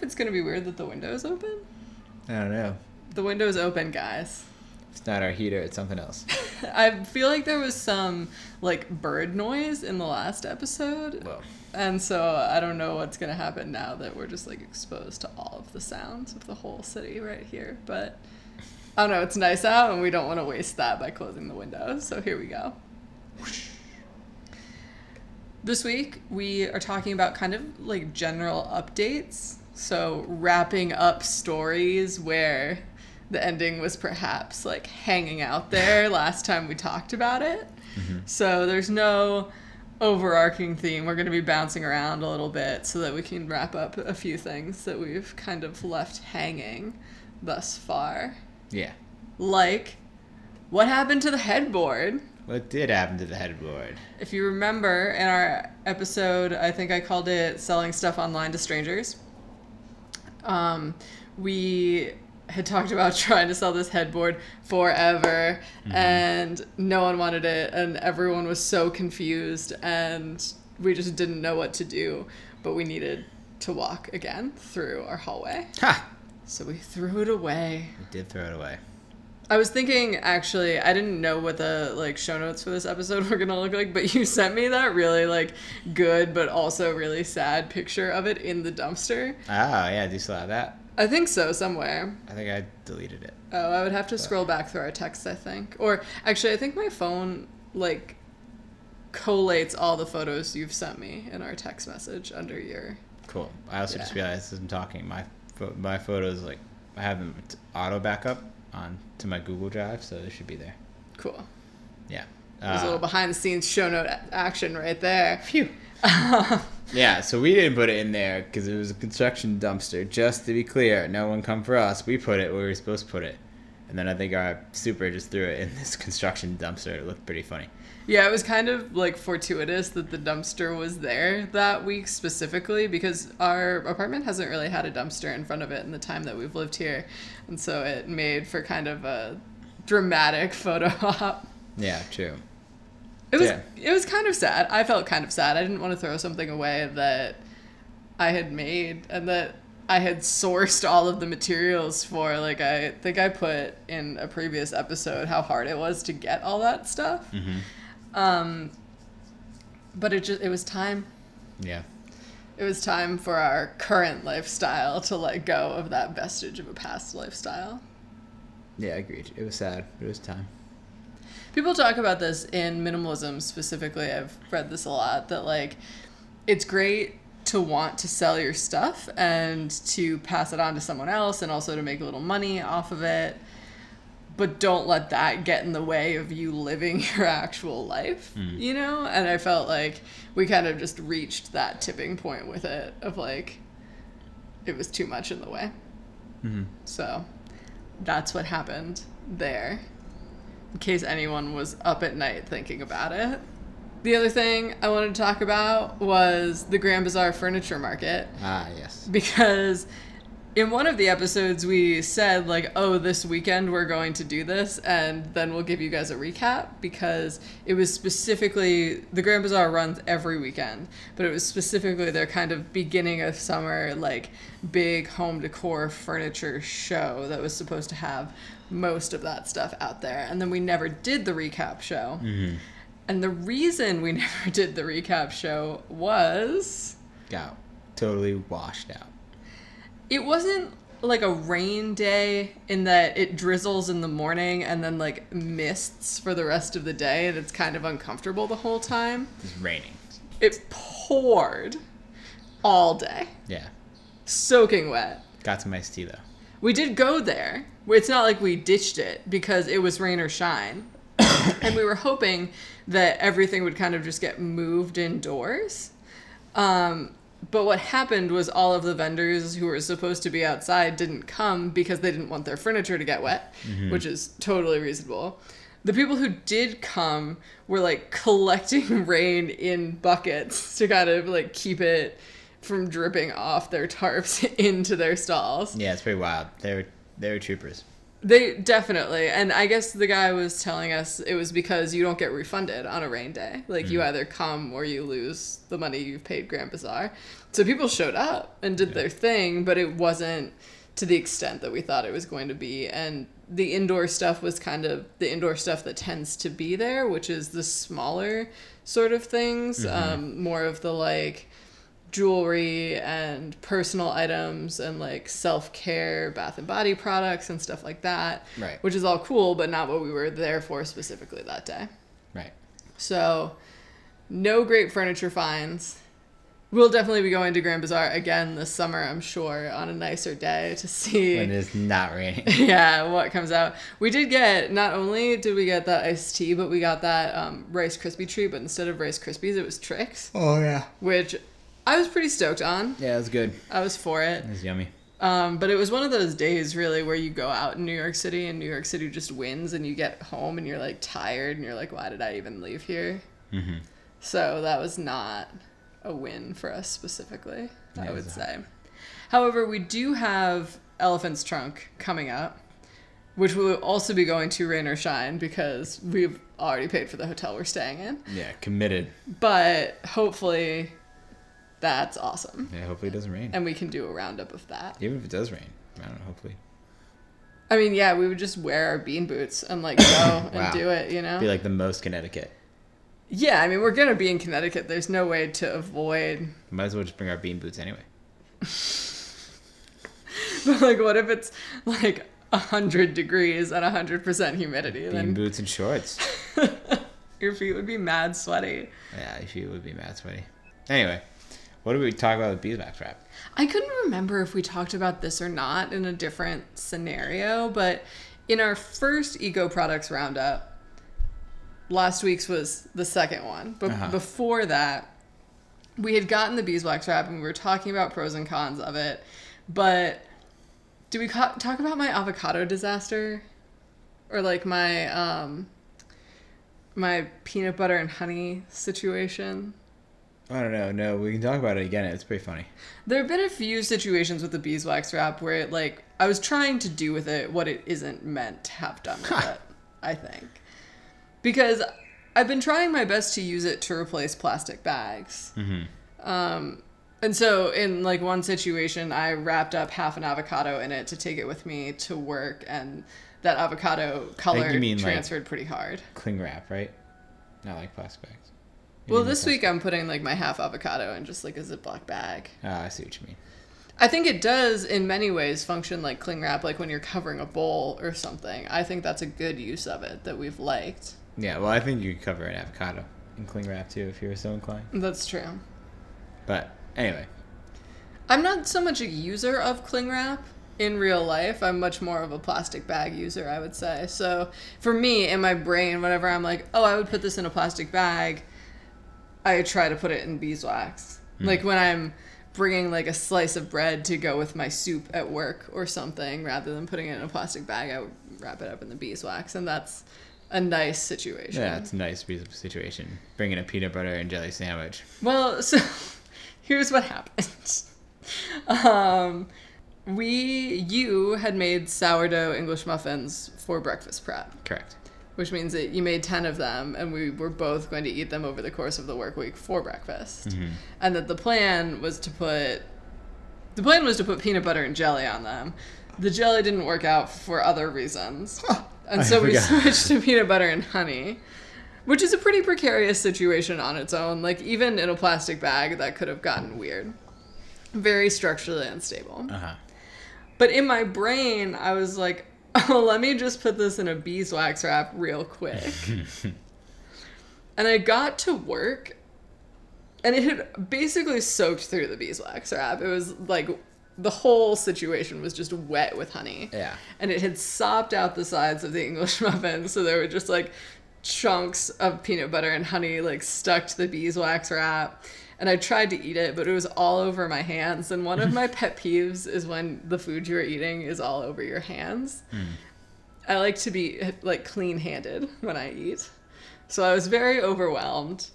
[0.00, 1.58] If it's going to be weird that the window is open.
[2.26, 2.74] I don't know.
[3.14, 4.46] The window is open, guys.
[4.92, 6.24] It's not our heater, it's something else.
[6.74, 8.28] I feel like there was some
[8.62, 11.22] like bird noise in the last episode.
[11.24, 11.42] Well,
[11.74, 15.30] And so I don't know what's gonna happen now that we're just like exposed to
[15.36, 17.76] all of the sounds of the whole city right here.
[17.84, 18.18] But
[18.96, 21.46] I don't know, it's nice out and we don't want to waste that by closing
[21.46, 22.06] the windows.
[22.06, 22.72] So here we go.
[25.62, 29.56] This week we are talking about kind of like general updates.
[29.80, 32.80] So wrapping up stories where
[33.30, 37.66] the ending was perhaps like hanging out there last time we talked about it.
[37.96, 38.18] Mm-hmm.
[38.26, 39.50] So there's no
[40.02, 41.06] overarching theme.
[41.06, 43.96] We're going to be bouncing around a little bit so that we can wrap up
[43.96, 46.98] a few things that we've kind of left hanging
[47.42, 48.36] thus far.
[48.70, 48.92] yeah.
[49.38, 49.96] Like,
[50.68, 52.20] what happened to the headboard?
[52.44, 53.96] What did happen to the headboard?
[54.18, 58.58] If you remember in our episode, I think I called it Selling Stuff Online to
[58.58, 59.16] Strangers.
[60.44, 60.94] Um,
[61.38, 62.12] we
[62.48, 65.60] had talked about trying to sell this headboard forever
[65.90, 71.54] and no one wanted it and everyone was so confused and we just didn't know
[71.54, 72.26] what to do
[72.62, 73.24] but we needed
[73.60, 76.08] to walk again through our hallway Ha!
[76.44, 78.78] so we threw it away We did throw it away.
[79.50, 83.26] I was thinking actually I didn't know what the like show notes for this episode
[83.30, 85.52] were gonna look like, but you sent me that really like
[85.92, 89.34] good but also really sad picture of it in the dumpster.
[89.48, 90.78] Ah, yeah, do you still have that?
[90.96, 92.16] I think so somewhere.
[92.28, 93.34] I think I deleted it.
[93.52, 95.74] Oh, I would have to scroll back through our texts, I think.
[95.80, 98.14] Or actually I think my phone like
[99.10, 102.96] collates all the photos you've sent me in our text message under your
[103.26, 103.50] Cool.
[103.68, 105.24] I also just realized as I'm talking, my
[105.76, 106.58] my photos like
[106.96, 107.34] I have them
[107.74, 110.74] auto backup on to my Google Drive, so it should be there.
[111.16, 111.44] cool.
[112.08, 112.24] Yeah.
[112.60, 115.38] There's a Uh, little behind the scenes show note action right there.
[115.44, 115.68] Phew.
[116.92, 120.08] Yeah, so we didn't put it in there because it was a construction dumpster.
[120.10, 122.04] Just to be clear, no one come for us.
[122.04, 123.36] We put it where we were supposed to put it,
[123.90, 126.96] and then I think our super just threw it in this construction dumpster.
[126.96, 127.66] It looked pretty funny.
[128.06, 132.86] Yeah, it was kind of like fortuitous that the dumpster was there that week specifically
[132.88, 136.22] because our apartment hasn't really had a dumpster in front of it in the time
[136.24, 137.06] that we've lived here.
[137.46, 139.38] And so it made for kind of a
[139.86, 141.46] dramatic photo op.
[141.76, 142.34] Yeah, true.
[143.32, 143.60] It was Yeah.
[143.76, 144.66] it was kind of sad.
[144.70, 145.56] I felt kind of sad.
[145.56, 147.36] I didn't want to throw something away that
[148.18, 149.54] I had made and that
[149.90, 152.38] I had sourced all of the materials for.
[152.38, 156.44] Like I think I put in a previous episode how hard it was to get
[156.44, 157.28] all that stuff.
[157.32, 157.58] Mm-hmm.
[158.14, 158.70] Um,
[159.96, 161.06] but it just it was time.
[161.58, 161.82] Yeah.
[162.56, 166.74] It was time for our current lifestyle to let go of that vestige of a
[166.74, 167.82] past lifestyle.
[168.78, 169.32] Yeah, I agreed.
[169.34, 169.86] It was sad.
[170.00, 170.46] It was time.
[171.52, 174.08] People talk about this in minimalism specifically.
[174.08, 175.78] I've read this a lot that like
[176.46, 177.19] it's great
[177.50, 181.50] to want to sell your stuff and to pass it on to someone else and
[181.50, 183.36] also to make a little money off of it.
[184.36, 188.72] But don't let that get in the way of you living your actual life, you
[188.72, 189.04] know?
[189.04, 190.00] And I felt like
[190.36, 193.58] we kind of just reached that tipping point with it of like
[194.64, 195.72] it was too much in the way.
[196.44, 196.62] Mm-hmm.
[196.84, 197.24] So
[198.02, 199.80] that's what happened there.
[200.72, 203.40] In case anyone was up at night thinking about it.
[204.02, 208.68] The other thing I wanted to talk about was the Grand Bazaar Furniture Market Ah,
[208.76, 209.06] yes.
[209.10, 209.86] because
[210.56, 214.42] in one of the episodes we said like oh this weekend we're going to do
[214.42, 219.44] this and then we'll give you guys a recap because it was specifically the grand
[219.44, 224.30] bazaar runs every weekend but it was specifically their kind of beginning of summer like
[224.72, 228.34] big home decor furniture show that was supposed to have
[228.70, 232.56] most of that stuff out there and then we never did the recap show Mm-hmm.
[233.10, 236.94] And the reason we never did the recap show was
[237.28, 237.56] Got
[237.96, 239.08] totally washed out.
[240.08, 240.72] it wasn't
[241.02, 246.18] like a rain day in that it drizzles in the morning and then like mists
[246.20, 249.26] for the rest of the day and it's kind of uncomfortable the whole time.
[249.42, 249.92] It's raining.
[250.40, 251.76] It poured
[252.62, 253.66] all day, Yeah.
[254.26, 255.24] soaking wet.
[255.42, 256.18] Got some iced tea though.
[256.60, 257.66] We did go there.
[257.88, 260.86] It's not like we ditched it because it was rain or shine.
[261.62, 262.50] and we were hoping
[262.88, 265.90] that everything would kind of just get moved indoors.
[266.54, 267.14] Um,
[267.50, 271.22] but what happened was all of the vendors who were supposed to be outside didn't
[271.22, 273.54] come because they didn't want their furniture to get wet,
[273.90, 275.40] which is totally reasonable.
[275.84, 281.54] The people who did come were like collecting rain in buckets to kind of like
[281.54, 282.18] keep it
[282.60, 285.74] from dripping off their tarps into their stalls.
[285.76, 286.48] Yeah, it's pretty wild.
[286.60, 287.84] They're they're troopers.
[288.22, 292.18] They definitely, and I guess the guy was telling us it was because you don't
[292.18, 293.64] get refunded on a rain day.
[293.66, 297.14] Like you either come or you lose the money you've paid Grand Bazaar.
[297.52, 300.52] So people showed up and did their thing, but it wasn't
[300.96, 302.86] to the extent that we thought it was going to be.
[302.88, 307.08] And the indoor stuff was kind of the indoor stuff that tends to be there,
[307.08, 308.50] which is the smaller
[308.84, 311.48] sort of things, um, more of the like
[312.10, 318.46] jewelry and personal items and like self-care bath and body products and stuff like that
[318.58, 318.82] Right.
[318.82, 321.88] which is all cool but not what we were there for specifically that day
[322.34, 322.52] Right.
[322.96, 323.56] so
[324.28, 325.98] no great furniture finds
[326.72, 330.34] we'll definitely be going to grand bazaar again this summer i'm sure on a nicer
[330.34, 332.44] day to see When it's not raining.
[332.46, 333.74] yeah, what comes out.
[333.98, 337.34] We did get not only did we get that iced tea, but we got that
[337.34, 338.48] um, Rice Krispie treat.
[338.52, 340.84] But instead of Rice Krispies, it was Trix, Oh yeah.
[341.00, 341.34] which
[341.86, 342.96] I was pretty stoked on.
[342.98, 343.52] Yeah, it was good.
[343.70, 344.44] I was for it.
[344.44, 344.88] It was yummy.
[345.20, 347.94] Um, but it was one of those days really where you go out in New
[347.94, 350.98] York City and New York City just wins, and you get home and you're like
[351.00, 353.20] tired, and you're like, why did I even leave here?
[353.52, 353.78] Mm-hmm.
[354.20, 355.48] So that was not
[356.04, 358.58] a win for us specifically, Yeah, I would say.
[359.28, 362.58] However, we do have Elephant's Trunk coming up,
[363.36, 367.26] which will also be going to rain or shine because we've already paid for the
[367.26, 368.18] hotel we're staying in.
[368.32, 369.08] Yeah, committed.
[369.40, 370.92] But hopefully
[371.80, 372.70] that's awesome.
[372.74, 373.50] Yeah, hopefully it doesn't rain.
[373.52, 374.96] And we can do a roundup of that.
[375.00, 375.66] Even if it does rain,
[375.98, 376.24] I don't know.
[376.26, 376.56] Hopefully,
[377.70, 380.50] I mean, yeah, we would just wear our bean boots and like go Wow.
[380.52, 381.38] and do it, you know?
[381.40, 382.50] be like the most Connecticut.
[383.28, 384.88] yeah, I mean, we're going to be in Connecticut.
[384.88, 388.00] There's no way to avoid Might as well just bring our bean boots anyway.
[390.66, 391.52] But like, what if it's
[391.86, 395.04] like hundred degrees and hundred percent humidity?
[395.04, 396.18] Bean Then boots and shorts.
[397.40, 398.88] your feet would be mad sweaty.
[399.16, 400.42] yeah, if you would be mad sweaty.
[400.88, 401.22] Anyway,
[401.82, 403.24] what did we talk about with beeswax wrap?
[403.56, 408.04] I couldn't remember if we talked about this or not in a different scenario, but
[408.48, 410.78] in our first eco products roundup,
[411.88, 413.76] last week's was the second one.
[413.78, 414.08] But Uh-huh.
[414.10, 415.08] before that,
[415.98, 418.94] we had gotten the beeswax wrap and we were talking about pros and cons of
[418.96, 419.22] it.
[419.68, 420.24] But
[421.10, 423.42] do we ca- talk about my avocado disaster?
[424.30, 425.66] Or like my um
[426.94, 429.74] my peanut butter and honey situation?
[430.50, 430.90] I don't know.
[430.90, 432.04] No, we can talk about it again.
[432.04, 432.66] It's pretty funny.
[433.06, 436.40] There have been a few situations with the beeswax wrap where it like I was
[436.40, 439.60] trying to do with it what it isn't meant to have done with it.
[440.02, 440.48] I think
[441.42, 441.82] because
[442.34, 445.52] I've been trying my best to use it to replace plastic bags.
[445.56, 446.28] Mm-hmm.
[446.28, 446.82] Um,
[447.22, 451.16] and so in like one situation, I wrapped up half an avocado in it to
[451.16, 453.04] take it with me to work, and
[453.42, 456.00] that avocado color mean, like- transferred pretty hard.
[456.14, 456.90] Cling wrap, right?
[457.64, 458.50] Not like plastic bags.
[459.08, 462.48] Well, this week I'm putting like my half avocado in just like a Ziploc bag.
[462.62, 463.36] Ah, I see what you mean.
[463.98, 467.40] I think it does in many ways function like cling wrap, like when you're covering
[467.40, 468.66] a bowl or something.
[468.68, 471.14] I think that's a good use of it that we've liked.
[471.36, 473.04] Yeah, well, I think you could cover an avocado
[473.36, 474.86] in cling wrap too if you were so inclined.
[474.92, 475.58] That's true.
[476.46, 477.26] But anyway,
[478.28, 480.42] I'm not so much a user of cling wrap
[480.78, 481.62] in real life.
[481.62, 484.06] I'm much more of a plastic bag user, I would say.
[484.08, 487.44] So for me, in my brain, whenever I'm like, oh, I would put this in
[487.44, 488.42] a plastic bag,
[489.44, 491.20] I try to put it in beeswax.
[491.40, 492.12] Like when I'm
[492.52, 496.44] bringing like a slice of bread to go with my soup at work or something,
[496.44, 498.94] rather than putting it in a plastic bag, I would wrap it up in the
[498.94, 500.04] beeswax, and that's
[500.50, 501.62] a nice situation.
[501.62, 503.18] yeah, it's a nice situation.
[503.36, 505.02] Bringing a peanut butter and jelly sandwich.
[505.22, 505.78] Well, so
[506.62, 507.82] here's what happened.
[508.68, 509.48] Um,
[510.06, 514.94] we, you had made sourdough English muffins for breakfast prep, Correct.
[515.40, 518.28] Which means that you made 10 of them and we were both going to eat
[518.28, 520.50] them over the course of the work week for breakfast.
[520.50, 520.66] Mm-hmm.
[521.00, 522.82] And that the plan was to put,
[523.74, 525.72] the plan was to put peanut butter and jelly on them.
[526.18, 528.62] The jelly didn't work out for other reasons.
[529.08, 531.38] And I so we switched to peanut butter and honey,
[532.04, 534.42] which is a pretty precarious situation on its own.
[534.42, 537.14] Like, even in a plastic bag, that could have gotten weird.
[537.94, 539.46] Very structurally unstable.
[539.50, 539.74] Uh huh.
[540.58, 544.14] But in my brain, I was like, oh, let me just put this in a
[544.14, 545.92] beeswax wrap real quick.
[547.76, 549.16] and I got to work,
[550.24, 553.00] and it had basically soaked through the beeswax wrap.
[553.00, 553.68] It was like
[554.18, 556.68] the whole situation was just wet with honey.
[556.72, 556.94] Yeah.
[557.18, 560.48] And it had sopped out the sides of the English muffin, so there were just
[560.48, 560.72] like
[561.22, 565.24] chunks of peanut butter and honey like stuck to the beeswax wrap.
[565.60, 568.10] And I tried to eat it, but it was all over my hands.
[568.10, 571.62] And one of my pet peeves is when the food you're eating is all over
[571.62, 572.42] your hands.
[572.50, 572.62] Hmm.
[573.46, 576.28] I like to be like clean handed when I eat.
[576.88, 578.48] So I was very overwhelmed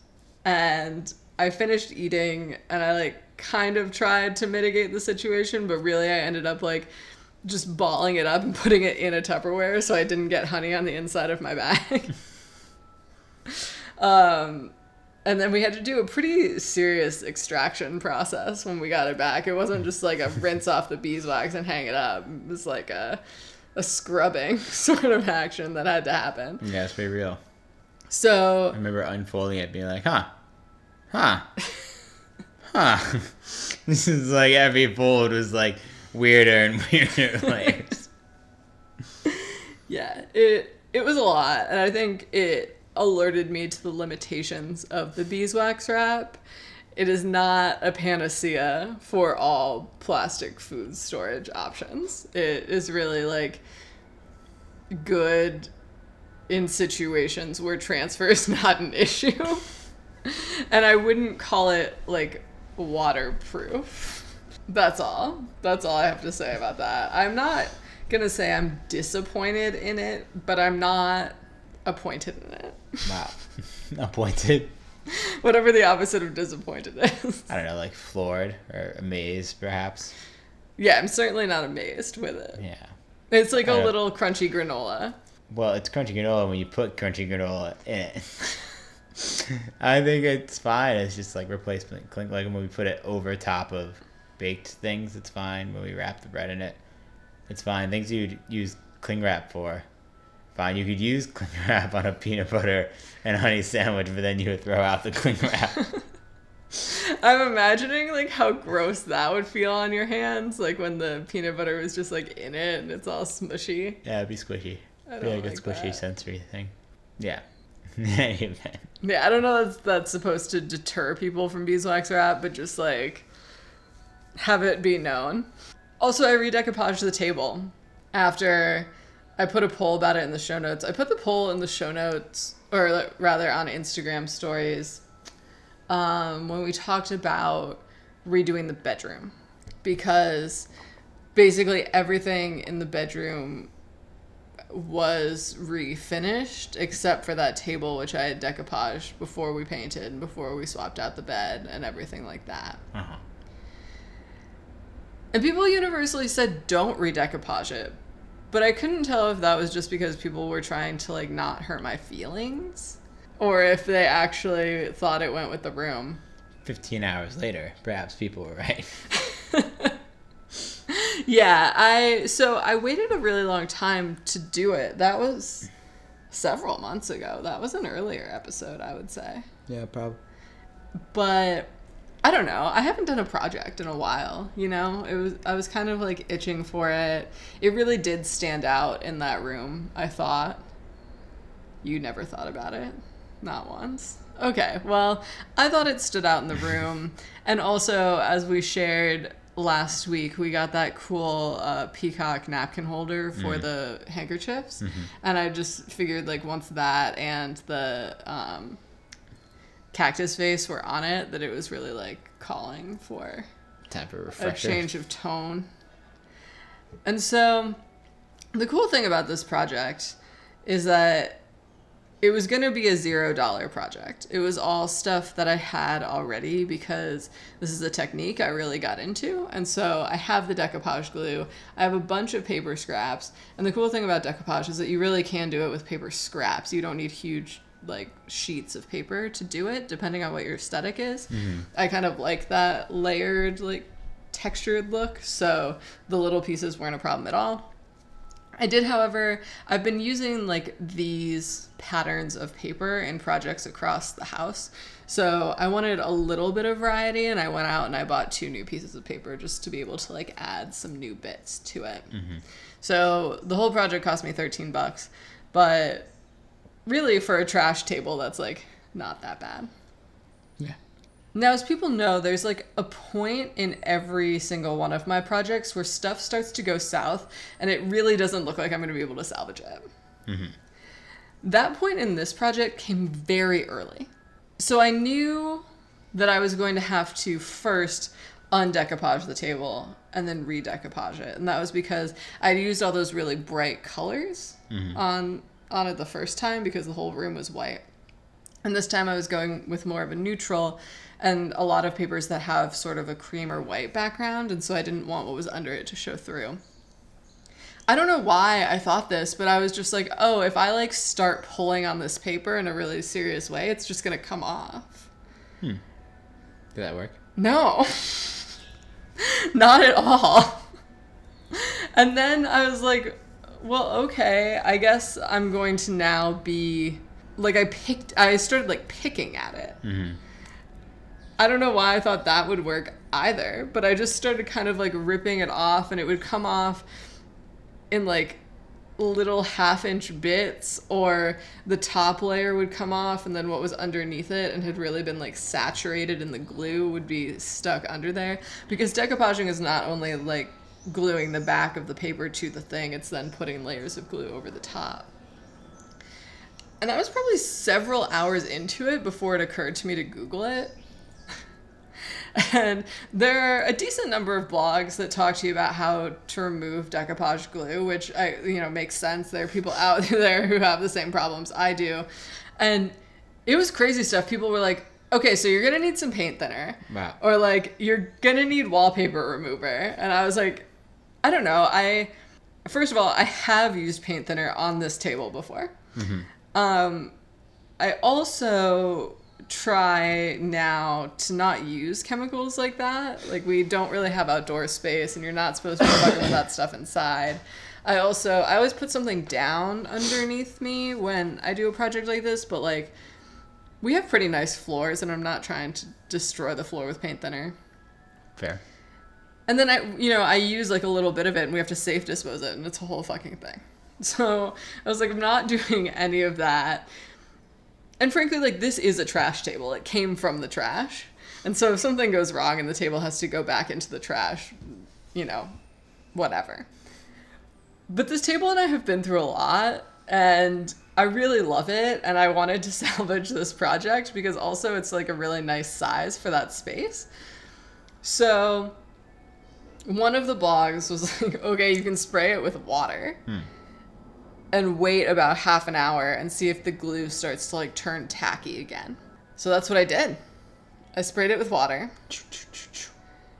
[0.45, 5.77] and I finished eating and I like kind of tried to mitigate the situation, but
[5.77, 6.87] really I ended up like
[7.45, 10.73] just balling it up and putting it in a Tupperware so I didn't get honey
[10.73, 12.13] on the inside of my bag.
[13.99, 14.71] um,
[15.25, 19.17] and then we had to do a pretty serious extraction process when we got it
[19.17, 19.47] back.
[19.47, 22.27] It wasn't just like a rinse off the beeswax and hang it up.
[22.27, 23.19] It was like a
[23.75, 26.59] a scrubbing sort of action that had to happen.
[26.61, 27.39] Yeah, it's pretty real.
[28.07, 30.25] So I remember unfolding it, being like, huh,
[31.11, 31.41] huh,
[32.71, 33.19] huh.
[33.87, 35.77] this is like every fold was like
[36.13, 38.09] weirder and weirder layers.
[39.87, 44.83] yeah, it it was a lot, and I think it alerted me to the limitations
[44.85, 46.37] of the beeswax wrap.
[46.95, 52.27] It is not a panacea for all plastic food storage options.
[52.33, 53.59] It is really like
[55.03, 55.67] good
[56.47, 59.43] in situations where transfer is not an issue.
[60.71, 62.43] and I wouldn't call it like
[62.77, 64.21] waterproof.
[64.69, 65.43] That's all.
[65.61, 67.11] That's all I have to say about that.
[67.13, 67.67] I'm not
[68.09, 71.35] gonna say I'm disappointed in it, but I'm not
[71.85, 72.73] appointed in it.
[73.09, 73.29] Wow,
[73.99, 74.69] appointed.
[75.41, 77.43] Whatever the opposite of disappointed is.
[77.49, 80.13] I don't know, like floored or amazed, perhaps.
[80.77, 82.59] Yeah, I'm certainly not amazed with it.
[82.61, 82.85] Yeah.
[83.31, 85.13] It's like a I don't- little crunchy granola.
[85.53, 88.57] Well, it's crunchy granola when you put crunchy granola in it.
[89.79, 90.97] I think it's fine.
[90.97, 92.09] It's just like replacement.
[92.09, 93.95] Clink like when we put it over top of
[94.39, 95.71] baked things, it's fine.
[95.73, 96.75] When we wrap the bread in it,
[97.49, 97.91] it's fine.
[97.91, 99.83] Things you'd use cling wrap for,
[100.55, 100.75] fine.
[100.77, 102.89] You could use cling wrap on a peanut butter
[103.23, 105.77] and honey sandwich, but then you would throw out the cling wrap.
[107.23, 111.55] I'm imagining like how gross that would feel on your hands, like when the peanut
[111.55, 113.97] butter was just like in it and it's all smushy.
[114.03, 114.77] yeah, it'd be squishy.
[115.09, 115.95] I Be don't like a like squishy that.
[115.95, 116.69] sensory thing.
[117.19, 117.39] Yeah.
[119.01, 122.79] Yeah, I don't know that's that's supposed to deter people from beeswax wrap, but just
[122.79, 123.23] like
[124.37, 125.45] have it be known.
[126.01, 127.63] Also, I redecoupaged the table
[128.13, 128.87] after
[129.37, 130.83] I put a poll about it in the show notes.
[130.83, 135.01] I put the poll in the show notes, or rather on Instagram stories,
[135.89, 137.81] um, when we talked about
[138.27, 139.31] redoing the bedroom
[139.83, 140.67] because
[141.35, 143.69] basically everything in the bedroom
[144.71, 150.55] was refinished except for that table which I had decoupaged before we painted and before
[150.55, 152.79] we swapped out the bed and everything like that.
[152.93, 153.15] Uh-huh.
[155.33, 157.93] And people universally said don't redecoupage it.
[158.55, 161.63] But I couldn't tell if that was just because people were trying to like not
[161.63, 162.99] hurt my feelings
[163.37, 166.19] or if they actually thought it went with the room.
[166.63, 168.85] 15 hours later, perhaps people were right.
[171.25, 174.99] Yeah, I so I waited a really long time to do it.
[174.99, 175.69] That was
[176.29, 177.41] several months ago.
[177.43, 179.43] That was an earlier episode, I would say.
[179.67, 180.17] yeah, probably.
[181.11, 181.67] But
[182.25, 182.71] I don't know.
[182.73, 185.03] I haven't done a project in a while, you know?
[185.03, 187.27] It was I was kind of like itching for it.
[187.61, 190.59] It really did stand out in that room, I thought.
[191.83, 192.91] You never thought about it?
[193.43, 194.17] Not once.
[194.41, 194.79] Okay.
[194.83, 195.23] Well,
[195.55, 197.11] I thought it stood out in the room.
[197.45, 203.33] and also as we shared last week, we got that cool uh, peacock napkin holder
[203.33, 204.83] for the handkerchiefs.
[205.21, 208.79] And I just figured like once that and the um
[209.95, 213.45] cactus face were on it that it was really like calling for
[213.89, 215.63] Time for a a change of tone.
[217.05, 217.73] And so
[218.51, 220.15] the cool thing about this project
[220.65, 221.39] is that
[222.21, 224.27] it was going to be a zero dollar project.
[224.29, 227.29] It was all stuff that I had already because
[227.61, 229.47] this is a technique I really got into.
[229.51, 231.47] And so I have the decoupage glue.
[231.77, 233.31] I have a bunch of paper scraps.
[233.57, 236.11] And the cool thing about decoupage is that you really can do it with paper
[236.11, 236.73] scraps.
[236.73, 240.55] You don't need huge like sheets of paper to do it depending on what your
[240.55, 241.27] aesthetic is.
[241.27, 241.61] Mm-hmm.
[241.77, 243.89] I kind of like that layered like
[244.31, 245.19] textured look.
[245.21, 245.77] So
[246.09, 247.71] the little pieces weren't a problem at all.
[248.57, 254.23] I did, however, I've been using like these patterns of paper in projects across the
[254.23, 254.71] house.
[255.07, 258.31] So I wanted a little bit of variety and I went out and I bought
[258.31, 261.59] two new pieces of paper just to be able to like add some new bits
[261.59, 262.03] to it.
[262.09, 262.37] Mm-hmm.
[262.81, 265.09] So the whole project cost me 13 bucks,
[265.51, 266.07] but
[266.87, 269.67] really for a trash table that's like not that bad.
[270.57, 270.73] Yeah.
[271.33, 275.75] Now, as people know, there's like a point in every single one of my projects
[275.75, 278.93] where stuff starts to go south and it really doesn't look like I'm going to
[278.93, 279.89] be able to salvage it.
[280.27, 280.45] Mm-hmm.
[281.43, 284.07] That point in this project came very early.
[284.57, 285.65] So I knew
[286.13, 288.13] that I was going to have to first
[288.51, 291.37] undecoupage the table and then redecoupage it.
[291.37, 294.95] And that was because I'd used all those really bright colors mm-hmm.
[294.95, 295.41] on
[295.75, 297.81] on it the first time because the whole room was white.
[298.63, 300.79] And this time I was going with more of a neutral
[301.19, 304.63] and a lot of papers that have sort of a cream or white background, and
[304.63, 306.57] so I didn't want what was under it to show through.
[307.87, 310.71] I don't know why I thought this, but I was just like, oh, if I
[310.71, 314.43] like start pulling on this paper in a really serious way, it's just gonna come
[314.43, 315.09] off.
[315.61, 315.75] Hmm.
[316.73, 317.11] Did that work?
[317.37, 317.85] No,
[319.53, 320.61] not at all.
[321.93, 323.17] And then I was like,
[323.65, 326.99] well, okay, I guess I'm going to now be
[327.37, 329.75] like, I picked, I started like picking at it.
[329.83, 330.11] Mm-hmm.
[331.37, 334.67] I don't know why I thought that would work either, but I just started kind
[334.67, 336.85] of like ripping it off and it would come off
[337.91, 338.37] in like
[338.97, 343.73] little half inch bits or the top layer would come off and then what was
[343.73, 348.13] underneath it and had really been like saturated in the glue would be stuck under
[348.13, 350.49] there because decoupaging is not only like
[350.91, 354.29] gluing the back of the paper to the thing it's then putting layers of glue
[354.29, 355.09] over the top
[356.81, 360.43] and that was probably several hours into it before it occurred to me to google
[360.43, 360.71] it
[362.53, 366.41] and there are a decent number of blogs that talk to you about how to
[366.41, 369.31] remove decoupage glue, which I you know makes sense.
[369.31, 372.03] There are people out there who have the same problems I do.
[372.59, 372.91] And
[373.45, 374.29] it was crazy stuff.
[374.29, 376.77] People were like, okay, so you're gonna need some paint thinner.
[376.93, 377.15] Wow.
[377.21, 379.67] Or like you're gonna need wallpaper remover.
[379.67, 380.65] And I was like,
[381.25, 381.67] I don't know.
[381.71, 382.09] I
[382.67, 385.71] first of all, I have used paint thinner on this table before.
[386.53, 387.13] Um,
[387.79, 389.15] I also
[389.49, 393.27] try now to not use chemicals like that.
[393.27, 396.29] Like we don't really have outdoor space and you're not supposed to be fucking with
[396.29, 397.39] that stuff inside.
[397.85, 402.21] I also I always put something down underneath me when I do a project like
[402.21, 402.93] this, but like
[403.81, 407.21] we have pretty nice floors and I'm not trying to destroy the floor with paint
[407.21, 407.55] thinner.
[408.35, 408.61] Fair.
[409.47, 411.59] And then I, you know, I use like a little bit of it and we
[411.59, 413.59] have to safe dispose it and it's a whole fucking thing.
[414.01, 414.53] So
[414.85, 416.89] I was like, I'm not doing any of that.
[418.01, 419.71] And frankly, like this is a trash table.
[419.73, 421.05] It came from the trash.
[421.45, 423.99] And so if something goes wrong and the table has to go back into the
[423.99, 424.53] trash,
[425.13, 425.47] you know,
[426.13, 426.67] whatever.
[427.89, 432.01] But this table and I have been through a lot and I really love it
[432.03, 436.17] and I wanted to salvage this project because also it's like a really nice size
[436.17, 437.07] for that space.
[438.01, 438.73] So
[439.85, 443.39] one of the blogs was like, okay, you can spray it with water hmm.
[444.51, 448.07] and wait about half an hour and see if the glue starts to like turn
[448.07, 448.97] tacky again.
[449.35, 450.17] So that's what I did.
[450.95, 451.91] I sprayed it with water.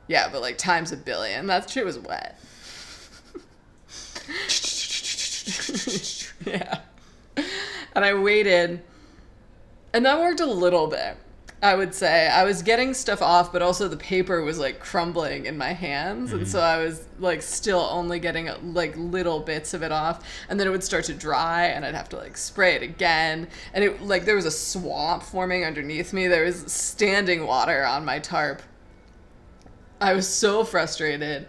[0.08, 1.48] Yeah, but like times a billion.
[1.48, 2.40] That shit was wet.
[6.46, 6.80] yeah.
[7.96, 8.82] And I waited.
[9.94, 11.16] And that worked a little bit,
[11.66, 12.28] I would say.
[12.28, 16.32] I was getting stuff off, but also the paper was like crumbling in my hands.
[16.32, 16.50] And mm-hmm.
[16.52, 20.24] so I was like still only getting like little bits of it off.
[20.48, 23.48] And then it would start to dry and I'd have to like spray it again.
[23.74, 26.28] And it like there was a swamp forming underneath me.
[26.28, 28.62] There was standing water on my tarp.
[30.00, 31.48] I was so frustrated.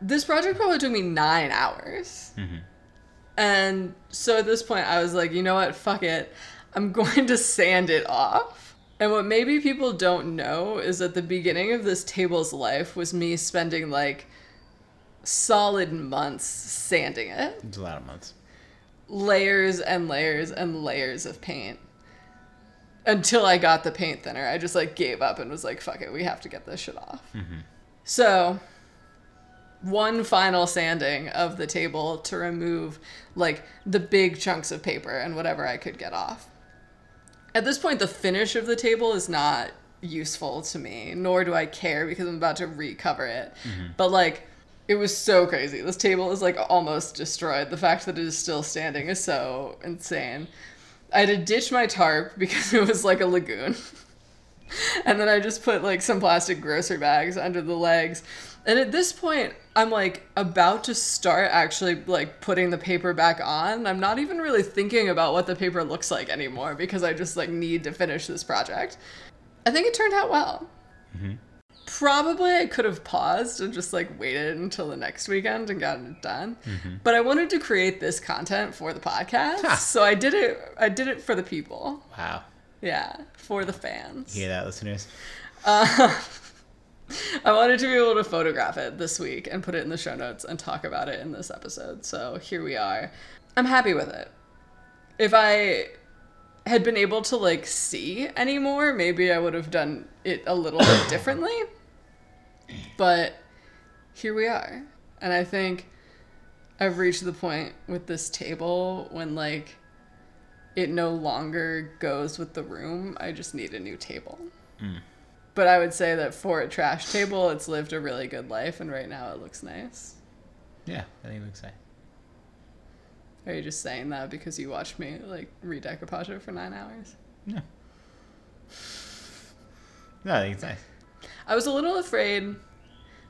[0.00, 2.32] This project probably took me nine hours.
[2.38, 2.56] Mm-hmm.
[3.36, 5.76] And so at this point, I was like, you know what?
[5.76, 6.32] Fuck it.
[6.72, 8.67] I'm going to sand it off.
[9.00, 13.14] And what maybe people don't know is that the beginning of this table's life was
[13.14, 14.26] me spending like
[15.22, 18.34] solid months sanding it, It's a lot of months.
[19.08, 21.78] layers and layers and layers of paint.
[23.06, 26.02] Until I got the paint thinner, I just like gave up and was like, fuck
[26.02, 27.22] it, we have to get this shit off.
[27.34, 27.60] Mm-hmm.
[28.04, 28.58] So,
[29.82, 32.98] one final sanding of the table to remove
[33.36, 36.48] like the big chunks of paper and whatever I could get off.
[37.54, 41.54] At this point, the finish of the table is not useful to me, nor do
[41.54, 43.52] I care because I'm about to recover it.
[43.64, 43.92] Mm-hmm.
[43.96, 44.46] But like,
[44.86, 45.80] it was so crazy.
[45.80, 47.70] This table is like almost destroyed.
[47.70, 50.48] The fact that it is still standing is so insane.
[51.12, 53.76] I had to ditch my tarp because it was like a lagoon.
[55.04, 58.22] and then I just put like some plastic grocery bags under the legs.
[58.68, 63.40] And at this point, I'm like about to start actually like putting the paper back
[63.42, 63.86] on.
[63.86, 67.34] I'm not even really thinking about what the paper looks like anymore because I just
[67.34, 68.98] like need to finish this project.
[69.64, 70.68] I think it turned out well.
[71.86, 76.12] Probably I could have paused and just like waited until the next weekend and gotten
[76.12, 76.58] it done.
[77.02, 79.62] But I wanted to create this content for the podcast.
[79.62, 79.76] Ha.
[79.80, 82.04] So I did it I did it for the people.
[82.18, 82.42] Wow.
[82.82, 84.36] Yeah, for the fans.
[84.36, 85.08] You hear that, listeners?
[85.64, 86.14] Uh,
[87.44, 89.96] I wanted to be able to photograph it this week and put it in the
[89.96, 92.04] show notes and talk about it in this episode.
[92.04, 93.10] So here we are.
[93.56, 94.30] I'm happy with it.
[95.18, 95.86] If I
[96.66, 100.80] had been able to like see anymore, maybe I would have done it a little
[100.80, 101.56] bit differently.
[102.96, 103.34] But
[104.14, 104.82] here we are.
[105.20, 105.86] And I think
[106.78, 109.76] I've reached the point with this table when like
[110.76, 113.16] it no longer goes with the room.
[113.18, 114.38] I just need a new table.
[114.80, 115.00] Mm.
[115.58, 118.78] But I would say that for a trash table, it's lived a really good life,
[118.78, 120.14] and right now it looks nice.
[120.86, 121.72] Yeah, I think it looks nice.
[123.44, 126.72] Are you just saying that because you watched me like read decoupage it for nine
[126.72, 127.16] hours?
[127.44, 127.60] No.
[130.22, 130.78] No, I think it's nice.
[131.48, 132.54] I was a little afraid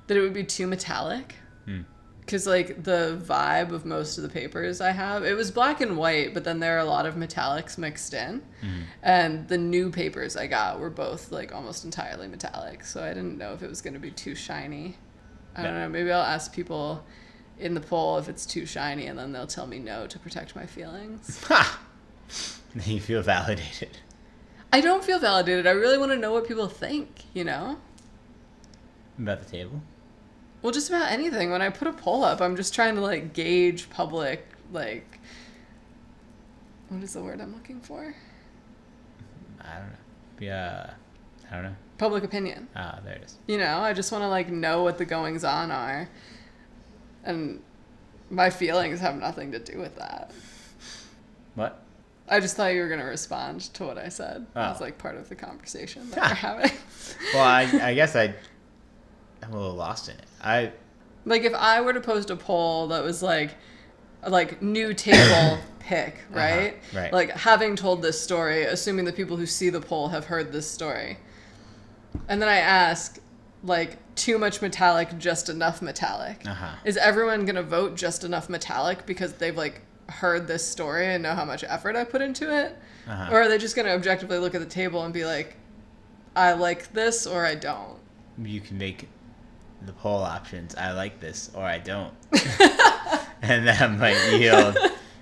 [0.06, 1.34] that it would be too metallic.
[1.64, 1.80] Hmm.
[2.28, 5.96] Because, like, the vibe of most of the papers I have, it was black and
[5.96, 8.42] white, but then there are a lot of metallics mixed in.
[8.62, 8.82] Mhm.
[9.02, 12.84] And the new papers I got were both, like, almost entirely metallic.
[12.84, 14.98] So I didn't know if it was going to be too shiny.
[15.56, 15.88] I don't know.
[15.88, 17.02] Maybe I'll ask people
[17.58, 20.54] in the poll if it's too shiny, and then they'll tell me no to protect
[20.54, 21.42] my feelings.
[21.48, 21.80] Ha!
[22.84, 23.96] you feel validated.
[24.70, 25.66] I don't feel validated.
[25.66, 27.78] I really want to know what people think, you know?
[29.18, 29.80] About the table?
[30.62, 31.50] Well, just about anything.
[31.50, 35.18] When I put a poll up, I'm just trying to like gauge public like
[36.88, 38.14] what is the word I'm looking for?
[39.60, 39.96] I don't know.
[40.40, 40.90] Yeah,
[41.50, 41.76] I don't know.
[41.98, 42.68] Public opinion.
[42.74, 43.36] Ah, there it is.
[43.46, 46.08] You know, I just want to like know what the goings on are.
[47.24, 47.62] And
[48.30, 50.32] my feelings have nothing to do with that.
[51.54, 51.82] What?
[52.28, 54.46] I just thought you were going to respond to what I said.
[54.54, 54.60] Oh.
[54.60, 56.70] As like part of the conversation that we're having.
[57.34, 58.34] Well, I, I guess I,
[59.42, 60.26] I'm a little lost in it.
[60.42, 60.72] I,
[61.24, 63.54] Like if I were to post a poll that was like
[64.26, 66.74] like new table pick, right?
[66.74, 67.12] Uh-huh, right.
[67.12, 70.68] Like having told this story, assuming the people who see the poll have heard this
[70.70, 71.18] story.
[72.28, 73.18] And then I ask
[73.62, 76.46] like too much metallic, just enough metallic.
[76.46, 76.76] uh-huh.
[76.84, 81.22] Is everyone going to vote just enough metallic because they've like heard this story and
[81.22, 82.76] know how much effort I put into it?
[83.08, 83.28] Uh-huh.
[83.32, 85.56] Or are they just going to objectively look at the table and be like
[86.34, 87.98] I like this or I don't?
[88.42, 89.08] You can make
[89.82, 90.74] the poll options.
[90.74, 92.12] I like this or I don't.
[93.42, 94.76] and that might yield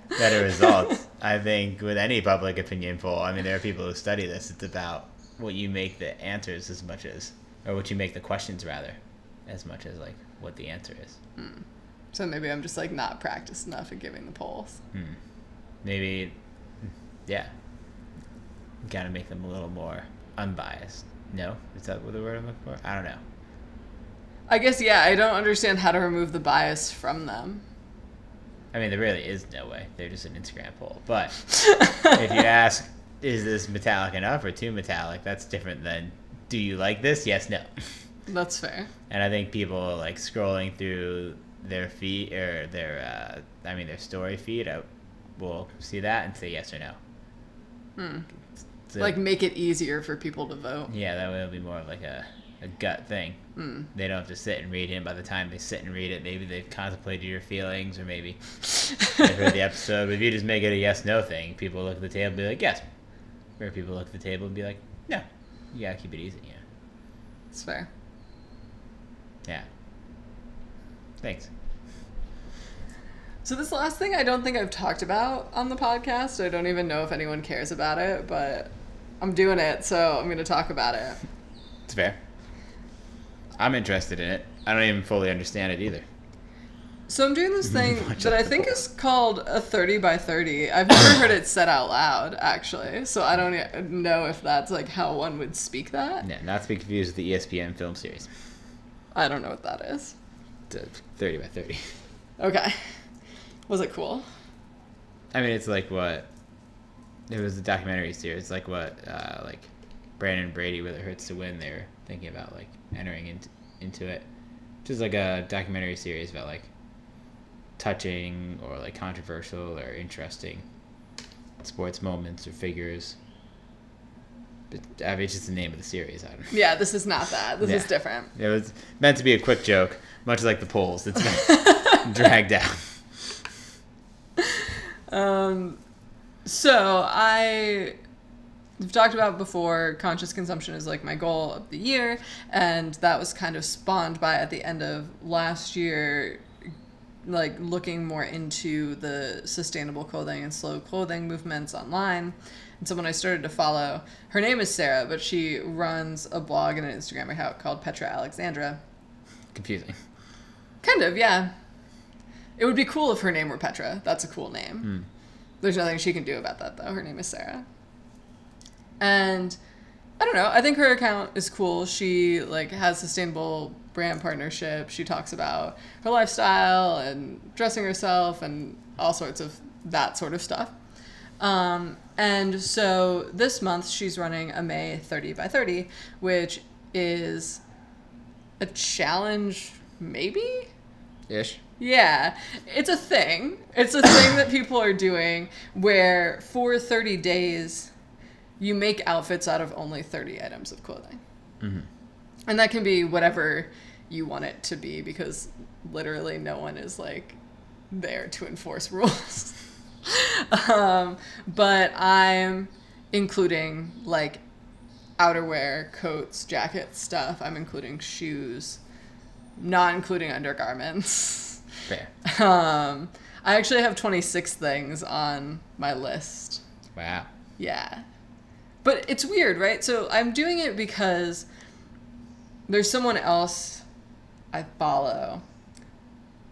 [0.09, 1.07] better results.
[1.21, 4.49] I think with any public opinion poll, I mean, there are people who study this.
[4.49, 7.33] It's about what you make the answers as much as,
[7.65, 8.93] or what you make the questions rather,
[9.47, 11.17] as much as like what the answer is.
[12.11, 14.81] So maybe I'm just like not practiced enough at giving the polls.
[14.93, 15.13] Hmm.
[15.83, 16.33] Maybe,
[17.27, 17.47] yeah.
[18.89, 20.03] Got to make them a little more
[20.37, 21.05] unbiased.
[21.33, 22.77] No, is that what the word I'm looking for?
[22.83, 23.17] I don't know.
[24.49, 27.61] I guess yeah, I don't understand how to remove the bias from them.
[28.73, 29.87] I mean, there really is no way.
[29.97, 31.01] They're just an Instagram poll.
[31.05, 31.27] But
[32.05, 32.87] if you ask,
[33.21, 35.23] is this metallic enough or too metallic?
[35.23, 36.11] That's different than,
[36.49, 37.25] do you like this?
[37.25, 37.61] Yes, no.
[38.27, 38.87] That's fair.
[39.09, 43.97] And I think people like scrolling through their feed or their, uh, I mean, their
[43.97, 44.81] story feed uh,
[45.39, 46.91] will see that and say yes or no.
[47.95, 48.17] Hmm.
[48.89, 50.89] So, Like make it easier for people to vote.
[50.93, 52.25] yeah, that way it'll be more of like a,
[52.61, 53.33] a gut thing.
[53.55, 53.83] Hmm.
[53.95, 54.95] They don't have to sit and read it.
[54.95, 58.05] And by the time they sit and read it, maybe they've contemplated your feelings or
[58.05, 58.37] maybe
[59.17, 60.07] they've heard the episode.
[60.07, 62.27] But if you just make it a yes no thing, people look at the table
[62.27, 62.81] and be like, yes.
[63.59, 65.21] Or people look at the table and be like, no.
[65.75, 66.53] You gotta keep it easy, yeah.
[67.49, 67.89] It's fair.
[69.47, 69.63] Yeah.
[71.21, 71.49] Thanks.
[73.43, 76.43] So this last thing I don't think I've talked about on the podcast.
[76.43, 78.69] I don't even know if anyone cares about it, but
[79.21, 81.15] I'm doing it, so I'm going to talk about it.
[81.85, 82.17] It's fair.
[83.59, 84.45] I'm interested in it.
[84.65, 86.03] I don't even fully understand it either.
[87.07, 90.71] So I'm doing this thing Much that I think is called a 30 by 30.
[90.71, 93.05] I've never heard it said out loud, actually.
[93.05, 96.27] So I don't e- know if that's like how one would speak that.
[96.27, 98.27] Yeah, not to be confused with the ESPN film series.
[99.15, 100.15] I don't know what that is.
[100.69, 101.77] 30 by 30.
[102.41, 102.73] Okay.
[103.67, 104.23] Was it cool?
[105.33, 106.27] I mean, it's like what
[107.29, 109.59] it was a documentary series, like what uh, like
[110.19, 111.59] Brandon Brady, whether it hurts to win.
[111.59, 113.49] They were thinking about like entering into
[113.81, 114.23] into it,
[114.81, 116.63] which is like a documentary series about like
[117.77, 120.61] touching or like controversial or interesting
[121.63, 123.15] sports moments or figures.
[124.69, 126.25] But, I mean, it's just the name of the series.
[126.25, 126.45] I don't know.
[126.51, 127.59] Yeah, this is not that.
[127.59, 128.27] This is different.
[128.37, 131.07] It was meant to be a quick joke, much like the polls.
[131.07, 132.75] It's been dragged out.
[135.09, 135.77] Um,
[136.43, 137.95] so I
[138.79, 142.19] have talked about before conscious consumption is like my goal of the year,
[142.51, 146.39] and that was kind of spawned by at the end of last year,
[147.25, 152.33] like looking more into the sustainable clothing and slow clothing movements online.
[152.79, 156.77] And someone I started to follow, her name is Sarah, but she runs a blog
[156.77, 158.79] and an Instagram account called Petra Alexandra.
[159.55, 159.95] Confusing.
[160.83, 161.53] Kind of, yeah.
[162.59, 164.01] It would be cool if her name were Petra.
[164.05, 164.77] That's a cool name.
[164.77, 164.97] Hmm.
[165.61, 166.91] There's nothing she can do about that, though.
[166.91, 167.65] Her name is Sarah.
[168.99, 169.55] And
[170.19, 170.49] I don't know.
[170.51, 171.85] I think her account is cool.
[171.85, 174.89] She like has sustainable brand partnership.
[174.89, 180.41] She talks about her lifestyle and dressing herself and all sorts of that sort of
[180.41, 180.71] stuff.
[181.39, 185.87] Um, and so this month she's running a May 30 by 30,
[186.19, 186.61] which
[186.93, 187.61] is
[188.59, 190.67] a challenge, maybe?
[191.29, 191.59] Ish.
[191.79, 193.57] Yeah, it's a thing.
[193.75, 197.91] It's a thing that people are doing where for 30 days
[198.59, 201.19] you make outfits out of only 30 items of clothing.
[201.61, 201.79] Mm-hmm.
[202.47, 203.67] And that can be whatever
[204.09, 205.49] you want it to be because
[205.91, 207.35] literally no one is like
[207.91, 209.53] there to enforce rules.
[210.69, 211.17] um,
[211.47, 212.67] but I'm
[213.11, 214.39] including like
[215.19, 217.41] outerwear, coats, jackets, stuff.
[217.41, 218.79] I'm including shoes,
[219.57, 221.61] not including undergarments.
[221.87, 222.07] Fair.
[222.39, 223.09] Um,
[223.43, 226.61] I actually have 26 things on my list.
[226.95, 227.25] Wow.
[227.57, 228.03] Yeah.
[228.87, 229.83] But it's weird, right?
[229.83, 231.45] So I'm doing it because
[232.69, 233.83] there's someone else
[234.53, 235.41] I follow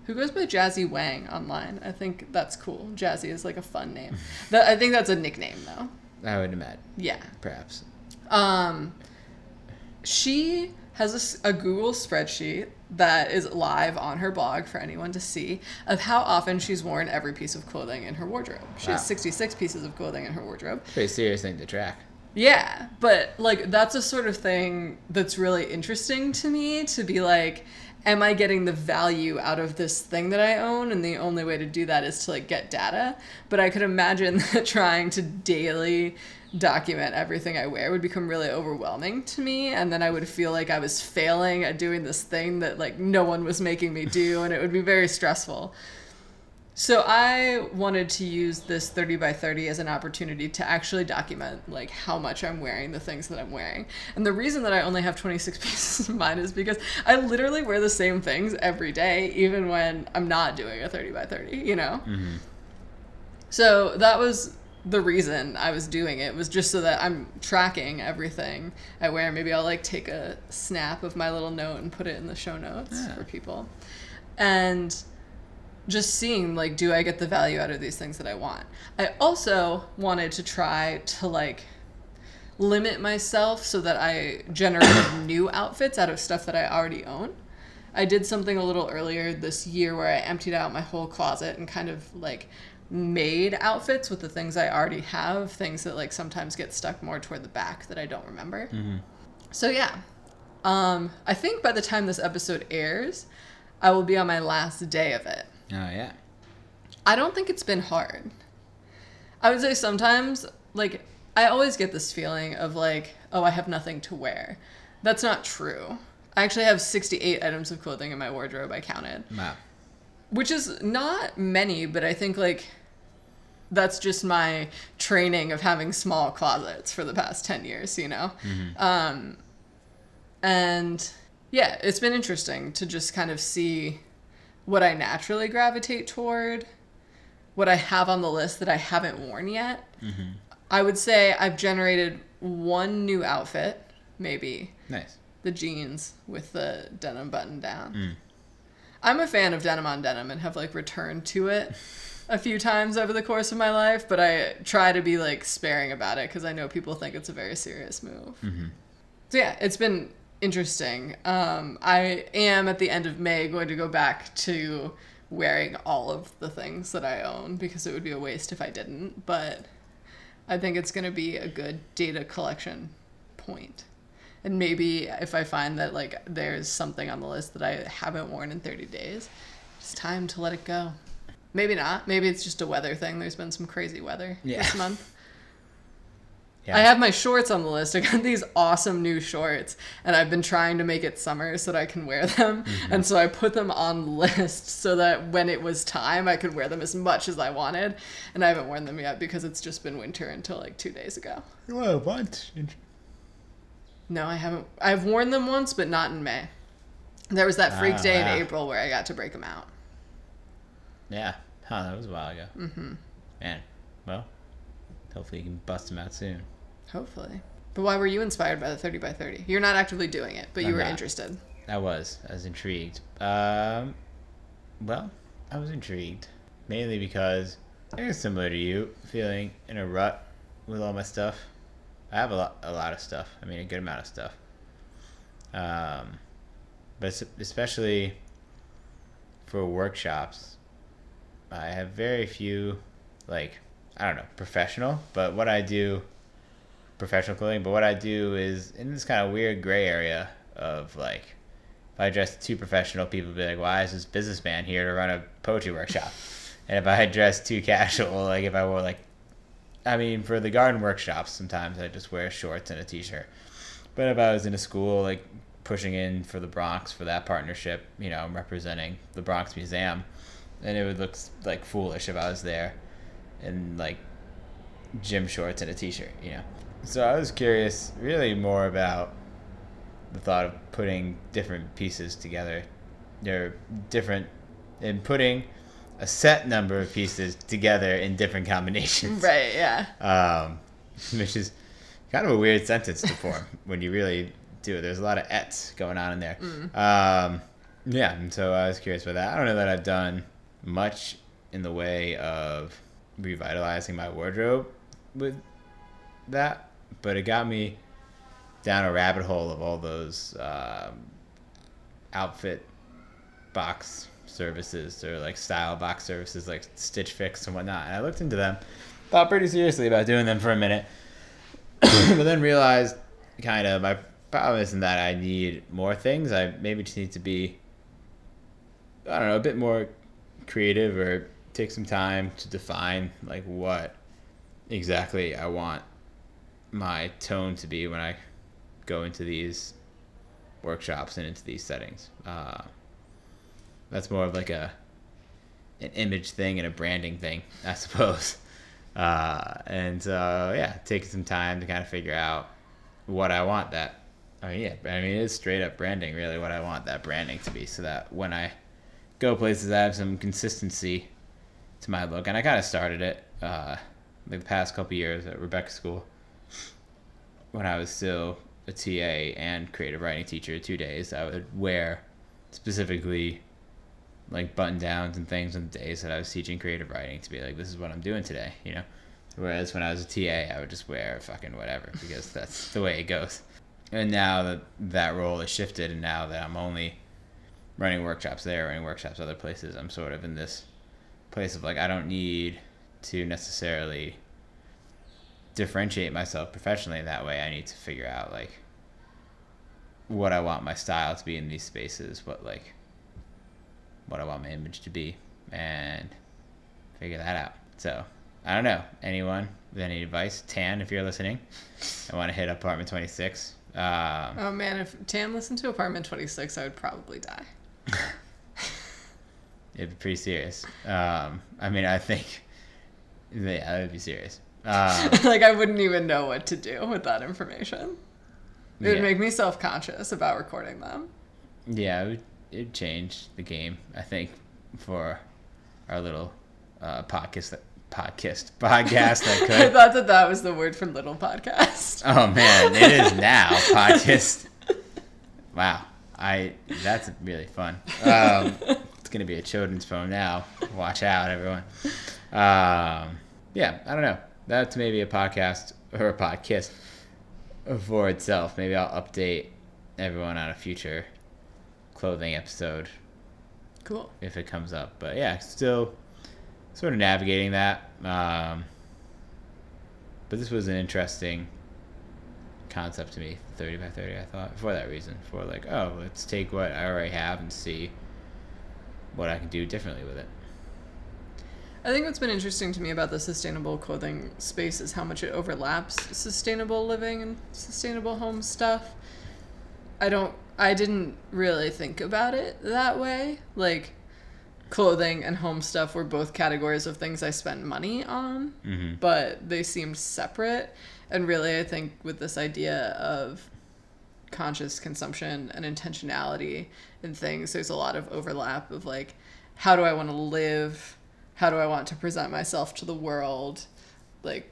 [0.06, 1.80] who goes by Jazzy Wang online.
[1.82, 2.90] I think that's cool.
[2.94, 4.18] Jazzy is like a fun name.
[4.50, 5.88] that, I think that's a nickname though.
[6.30, 6.82] I would imagine.
[6.98, 7.22] Yeah.
[7.40, 7.86] Perhaps.
[8.30, 8.94] Um,
[10.04, 12.68] she has a Google spreadsheet
[12.98, 17.08] that is live on her blog for anyone to see of how often she's worn
[17.08, 18.60] every piece of clothing in her wardrobe.
[18.78, 18.96] She Wow.
[18.96, 20.84] has 66 pieces of clothing in her wardrobe.
[20.94, 21.98] Pretty serious thing to track.
[22.36, 27.22] Yeah, but like that's a sort of thing that's really interesting to me to be
[27.22, 27.66] like
[28.06, 30.92] am I getting the value out of this thing that I own?
[30.92, 33.16] And the only way to do that is to like get data,
[33.50, 36.16] but I could imagine that trying to daily
[36.58, 39.70] document everything I wear would become really overwhelming to me.
[39.74, 42.98] And then I would feel like I was failing at doing this thing that like
[42.98, 44.44] no one was making me do.
[44.44, 45.74] And it would be very stressful.
[46.78, 51.62] So I wanted to use this 30 by 30 as an opportunity to actually document
[51.70, 53.86] like how much I'm wearing the things that I'm wearing.
[54.18, 57.62] And the reason that I only have 26 pieces of mine is because I literally
[57.64, 61.56] wear the same things every day even when I'm not doing a 30 by 30,
[61.56, 62.02] you know?
[62.06, 62.36] Mm-hmm.
[63.50, 68.02] So that was the reason I was doing it was just so that I'm tracking
[68.02, 69.32] everything I wear.
[69.32, 72.36] Maybe I'll like take a snap of my little note and put it in the
[72.36, 73.16] show notes Yeah.
[73.16, 73.66] for people.
[74.38, 74.94] And
[75.88, 78.66] just seeing like do I get the value out of these things that I want.
[78.98, 81.64] I also wanted to try to like
[82.58, 87.36] limit myself so that I generated new outfits out of stuff that I already own.
[87.94, 91.58] I did something a little earlier this year where I emptied out my whole closet
[91.58, 92.50] and kind of like
[92.90, 97.20] made outfits with the things I already have, things that like sometimes get stuck more
[97.20, 98.68] toward the back that I don't remember.
[98.68, 98.98] Mm-hmm.
[99.52, 100.02] So yeah.
[100.64, 103.28] Um I think by the time this episode airs,
[103.82, 105.46] I will be on my last day of it.
[105.72, 106.12] Oh yeah.
[107.06, 108.32] I don't think it's been hard.
[109.42, 111.02] I would say sometimes, like,
[111.38, 114.58] I always get this feeling of like, oh, I have nothing to wear.
[115.04, 115.98] That's not true.
[116.36, 119.56] I actually have 68 items of clothing in my wardrobe, I counted, Wow.
[120.32, 122.66] which is not many, but I think like
[123.72, 128.32] that's just my training of having small closets for the past 10 years, you know?
[128.78, 129.38] Um,
[130.42, 131.10] and
[131.52, 134.00] yeah, it's been interesting to just kind of see
[134.66, 136.66] what I naturally gravitate toward,
[137.56, 139.88] what I have on the list that I haven't worn yet.
[140.02, 140.32] Mm-hmm.
[140.70, 143.82] I would say I've generated one new outfit,
[144.20, 145.18] maybe Nice.
[145.44, 147.94] the jeans with the denim button down.
[147.94, 148.16] Mm.
[149.04, 151.76] I'm a fan of denim on denim and have like returned to it
[152.30, 155.46] a few times over the course of my life, but I try to be like
[155.46, 158.36] sparing about it because I know people think it's a very serious move.
[158.44, 158.66] Mm-hmm.
[159.30, 160.10] So yeah, it's been
[160.46, 161.16] interesting.
[161.26, 164.94] Um, I am at the end of May going to go back to
[165.32, 168.62] wearing all of the things that I own because it would be a waste if
[168.62, 169.26] I didn't.
[169.26, 169.66] But
[170.48, 172.90] I think it's going to be a good data collection
[173.38, 173.84] point.
[174.44, 178.30] And maybe if I find that like there's something on the list that I haven't
[178.30, 179.28] worn in 30 days,
[179.80, 180.94] it's time to let it go.
[181.56, 182.08] Maybe not.
[182.08, 183.18] Maybe it's just a weather thing.
[183.18, 184.60] There's been some crazy weather Yeah.
[184.62, 185.12] this month.
[186.66, 186.78] Yeah.
[186.78, 187.96] I have my shorts on the list.
[187.96, 191.72] I got these awesome new shorts, and I've been trying to make it summer so
[191.72, 192.64] that I can wear them.
[192.64, 192.94] Mm-hmm.
[192.94, 196.38] And so I put them on the list so that when it was time, I
[196.38, 197.96] could wear them as much as I wanted.
[198.34, 201.18] And I haven't worn them yet because it's just been winter until like two days
[201.18, 201.44] ago.
[201.70, 202.50] Well, what?
[204.10, 204.66] No, I haven't.
[204.82, 206.48] I've worn them once, but not in May.
[207.30, 208.36] There was that freak Ah, day wow.
[208.36, 209.68] in April where I got to break them out.
[211.10, 211.36] Yeah.
[211.68, 212.46] Huh, that was a while ago.
[212.58, 212.94] Mm-hmm.
[213.42, 213.60] Man.
[214.06, 214.26] Well,
[215.14, 216.42] hopefully you can bust them out soon.
[216.96, 217.42] Hopefully.
[217.74, 219.44] But why were you inspired by the 30 by 30?
[219.48, 220.92] You're not actively doing it, but you I'm were not.
[220.92, 221.38] interested.
[221.68, 222.20] I was.
[222.30, 223.02] I was intrigued.
[223.20, 223.94] Um,
[224.80, 225.12] well,
[225.52, 226.28] I was intrigued
[226.70, 227.58] mainly because
[227.98, 230.26] I was similar to you, feeling in a rut
[230.68, 231.38] with all my stuff.
[232.14, 233.28] I have a lot, a lot of stuff.
[233.42, 234.32] I mean, a good amount of stuff.
[235.54, 236.18] Um,
[237.02, 238.14] but especially
[239.48, 240.56] for workshops,
[241.52, 242.78] I have very few,
[243.28, 243.58] like,
[243.98, 245.00] I don't know, professional.
[245.14, 246.02] But what I do,
[246.98, 247.64] professional clothing.
[247.64, 251.24] But what I do is in this kind of weird gray area of like,
[251.94, 255.10] if I dress too professional, people be like, "Why is this businessman here to run
[255.10, 256.12] a poetry workshop?"
[256.68, 259.00] and if I dress too casual, like if I wore like,
[259.86, 263.28] I mean, for the garden workshops, sometimes I just wear shorts and a t-shirt.
[263.96, 265.26] But if I was in a school like
[265.64, 270.04] pushing in for the Bronx for that partnership, you know, I'm representing the Bronx Museum,
[270.64, 272.74] and it would look like foolish if I was there
[273.42, 273.98] in like
[275.02, 276.44] gym shorts and a t-shirt, you know.
[276.86, 279.14] So I was curious, really more about
[280.14, 282.64] the thought of putting different pieces together.
[283.22, 283.56] They're
[283.90, 284.28] different
[284.82, 285.44] in putting
[286.00, 289.24] a set number of pieces together in different combinations.
[289.24, 289.54] Right.
[289.56, 289.86] Yeah.
[290.00, 290.60] Um,
[291.20, 291.52] which is
[292.12, 294.82] kind of a weird sentence to form when you really do it.
[294.82, 296.38] There's a lot of ets going on in there.
[296.40, 296.76] Mm.
[296.76, 297.42] Um,
[297.86, 299.34] yeah, and so I was curious about that.
[299.34, 300.24] I don't know that I've done
[300.64, 301.18] much
[301.52, 302.74] in the way of
[303.18, 304.68] revitalizing my wardrobe
[305.14, 305.40] with
[306.28, 306.70] that,
[307.02, 307.78] but it got me
[308.64, 311.00] down a rabbit hole of all those um,
[312.14, 312.66] outfit
[313.54, 317.86] box services or like style box services like Stitch Fix and whatnot.
[317.88, 318.58] And I looked into them,
[319.10, 320.86] thought pretty seriously about doing them for a minute,
[321.82, 322.96] but then realized
[323.42, 323.98] kind of my
[324.32, 326.32] problem isn't that I need more things.
[326.32, 327.58] I maybe just need to be,
[329.08, 329.90] I don't know, a bit more
[330.48, 333.96] creative or take some time to define like what
[334.70, 335.84] exactly I want
[336.76, 338.18] my tone to be when I
[338.86, 339.74] go into these
[340.62, 342.10] workshops and into these settings.
[342.26, 342.62] Uh,
[343.90, 344.72] that's more of like a
[345.82, 348.38] an image thing and a branding thing, I suppose.
[348.96, 352.50] Uh, and so yeah, taking some time to kind of figure out
[353.08, 354.02] what I want that.
[354.44, 357.04] I mean, yeah, I mean it is straight up branding, really, what I want that
[357.04, 358.52] branding to be, so that when I
[359.20, 361.08] go places, I have some consistency
[361.82, 362.28] to my look.
[362.28, 363.78] And I kind of started it uh,
[364.28, 366.06] the past couple years at Rebecca School
[367.56, 368.38] when I was still
[368.68, 370.60] a TA and creative writing teacher.
[370.60, 372.04] Two days I would wear
[372.52, 373.42] specifically
[374.30, 377.30] like button downs and things on the days that I was teaching creative writing to
[377.30, 378.84] be like, this is what I'm doing today, you know.
[379.38, 382.82] Whereas when I was a TA, I would just wear fucking whatever because that's the
[382.82, 383.42] way it goes.
[383.92, 386.96] And now that that role has shifted, and now that I'm only
[387.78, 390.66] running workshops there, running workshops other places, I'm sort of in this
[391.32, 392.60] place of like I don't need
[393.04, 394.16] to necessarily
[395.56, 397.42] differentiate myself professionally in that way.
[397.42, 398.52] I need to figure out like
[400.08, 402.74] what I want my style to be in these spaces, what like
[404.08, 405.16] what I want my image to be,
[405.52, 406.10] and
[407.00, 407.54] figure that out.
[407.78, 408.04] So
[408.46, 408.84] I don't know.
[409.02, 410.44] Anyone with any advice?
[410.48, 411.40] Tan, if you're listening,
[412.12, 413.56] I want to hit apartment 26.
[413.74, 417.44] Um, oh man, if Tan listened to apartment 26, I would probably die.
[419.76, 420.66] It'd be pretty serious.
[420.86, 422.42] Um, I mean, I think,
[423.36, 424.40] yeah, that would be serious.
[424.66, 427.98] Um, like I wouldn't even know what to do with that information.
[428.82, 431.10] It would make me self conscious about recording them.
[431.68, 433.78] Yeah, it would it'd change the game.
[433.96, 434.32] I think
[434.78, 435.20] for
[435.90, 436.32] our little
[436.82, 437.58] uh, podcast
[437.92, 439.52] podcast podcast that could.
[439.52, 442.04] I thought that that was the word for little podcast.
[442.06, 444.48] Oh man, it is now podcast.
[445.56, 445.86] Wow,
[446.18, 447.78] I that's really fun.
[448.04, 448.56] Um,
[449.00, 450.46] it's gonna be a children's phone now.
[450.76, 451.64] Watch out, everyone.
[452.32, 453.18] Um,
[453.54, 454.18] yeah, I don't know.
[454.48, 456.72] That's maybe a podcast or a podcast
[457.80, 458.58] for itself.
[458.58, 459.48] Maybe I'll update
[459.98, 461.06] everyone on a future
[461.94, 462.90] clothing episode.
[463.84, 464.12] Cool.
[464.22, 465.94] If it comes up, but yeah, still
[466.74, 467.90] sort of navigating that.
[468.04, 468.66] Um,
[470.30, 471.48] but this was an interesting
[472.70, 476.26] concept to me 30 by 30 i thought for that reason for like oh let's
[476.26, 477.90] take what i already have and see
[479.16, 480.28] what i can do differently with it
[481.86, 485.24] i think what's been interesting to me about the sustainable clothing space is how much
[485.24, 488.94] it overlaps sustainable living and sustainable home stuff
[490.02, 493.94] i don't i didn't really think about it that way like
[494.70, 498.96] clothing and home stuff were both categories of things I spent money on, mm-hmm.
[498.96, 500.74] but they seemed separate.
[501.10, 503.50] And really, I think with this idea of
[504.32, 506.68] conscious consumption and intentionality
[507.04, 509.16] in things, there's a lot of overlap of like,
[509.56, 510.98] how do I want to live?
[511.36, 513.66] How do I want to present myself to the world?
[514.24, 514.50] Like,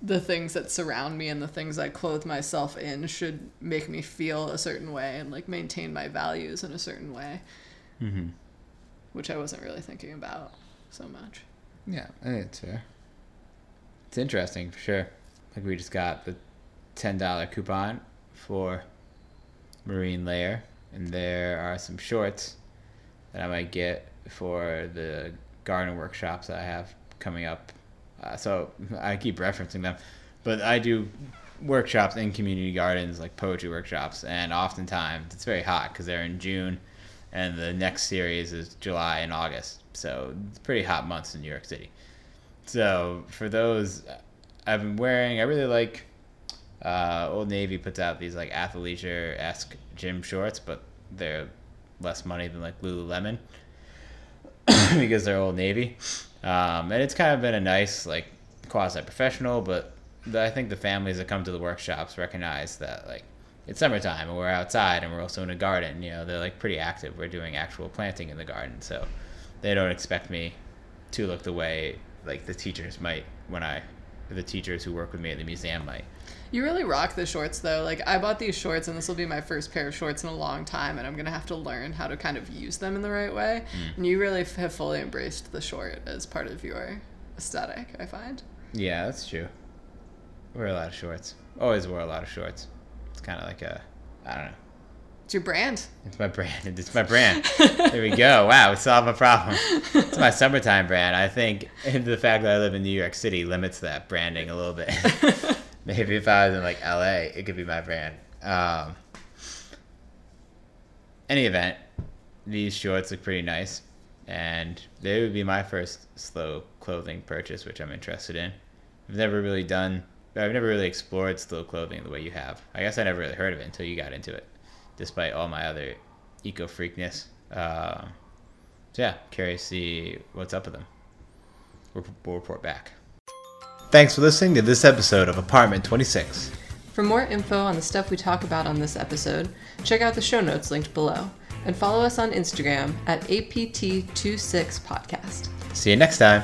[0.00, 4.02] the things that surround me and the things I clothe myself in should make me
[4.02, 7.40] feel a certain way and like maintain my values in a certain way.
[8.00, 8.28] Mm-hmm
[9.12, 10.52] which I wasn't really thinking about
[10.90, 11.42] so much.
[11.86, 12.84] Yeah, I it's fair.
[14.08, 15.08] It's interesting for sure.
[15.56, 16.34] Like we just got the
[16.94, 18.00] ten dollar coupon
[18.32, 18.84] for
[19.84, 22.56] Marine Layer, and there are some shorts
[23.32, 25.32] that I might get for the
[25.64, 27.72] garden workshops that I have coming up.
[28.22, 29.96] Uh, so I keep referencing them,
[30.44, 31.08] but I do
[31.60, 36.38] workshops in community gardens, like poetry workshops, and oftentimes it's very hot because they're in
[36.38, 36.78] June,
[37.32, 39.82] and the next series is July and August.
[39.92, 41.90] So it's pretty hot months in New York City.
[42.66, 44.04] So for those,
[44.66, 45.40] I've been wearing.
[45.40, 46.04] I really like.
[46.80, 50.82] Uh, Old Navy puts out these like athleisure esque gym shorts, but
[51.12, 51.48] they're
[52.00, 53.38] less money than like Lululemon
[54.98, 55.96] because they're Old Navy.
[56.42, 58.26] Um, and it's kind of been a nice like
[58.68, 59.92] quasi professional, but
[60.26, 63.24] the, I think the families that come to the workshops recognize that like
[63.66, 66.02] it's summertime and we're outside and we're also in a garden.
[66.02, 67.16] You know, they're like pretty active.
[67.16, 69.06] We're doing actual planting in the garden, so
[69.60, 70.52] they don't expect me
[71.12, 73.82] to look the way like the teachers might when I
[74.30, 76.04] the teachers who work with me at the museum might.
[76.52, 77.82] You really rock the shorts though.
[77.82, 80.28] Like I bought these shorts and this will be my first pair of shorts in
[80.28, 82.76] a long time and I'm going to have to learn how to kind of use
[82.76, 83.64] them in the right way.
[83.72, 83.96] Mm.
[83.96, 87.00] And you really have fully embraced the short as part of your
[87.38, 88.42] aesthetic, I find.
[88.74, 89.48] Yeah, that's true.
[90.54, 91.34] Wear a lot of shorts.
[91.58, 92.68] Always wore a lot of shorts.
[93.12, 93.80] It's kind of like a
[94.26, 94.52] I don't know.
[95.24, 95.86] It's your brand.
[96.04, 96.78] It's my brand.
[96.78, 97.50] It's my brand.
[97.58, 98.46] there we go.
[98.48, 99.56] Wow, we solved a problem.
[99.94, 101.16] It's my summertime brand.
[101.16, 104.54] I think the fact that I live in New York City limits that branding a
[104.54, 104.90] little bit.
[105.84, 108.14] Maybe if I was in like LA, it could be my brand.
[108.42, 108.94] Um,
[111.28, 111.76] any event,
[112.46, 113.82] these shorts look pretty nice,
[114.26, 118.52] and they would be my first slow clothing purchase, which I'm interested in.
[119.08, 120.04] I've never really done,
[120.36, 122.62] I've never really explored slow clothing the way you have.
[122.74, 124.46] I guess I never really heard of it until you got into it,
[124.96, 125.94] despite all my other
[126.44, 127.26] eco freakness.
[127.50, 128.04] Uh,
[128.92, 130.86] so yeah, curious to see what's up with them.
[131.94, 132.92] We'll, we'll report back.
[133.92, 136.50] Thanks for listening to this episode of Apartment 26.
[136.94, 139.50] For more info on the stuff we talk about on this episode,
[139.84, 141.28] check out the show notes linked below
[141.66, 145.50] and follow us on Instagram at APT26podcast.
[145.76, 146.42] See you next time.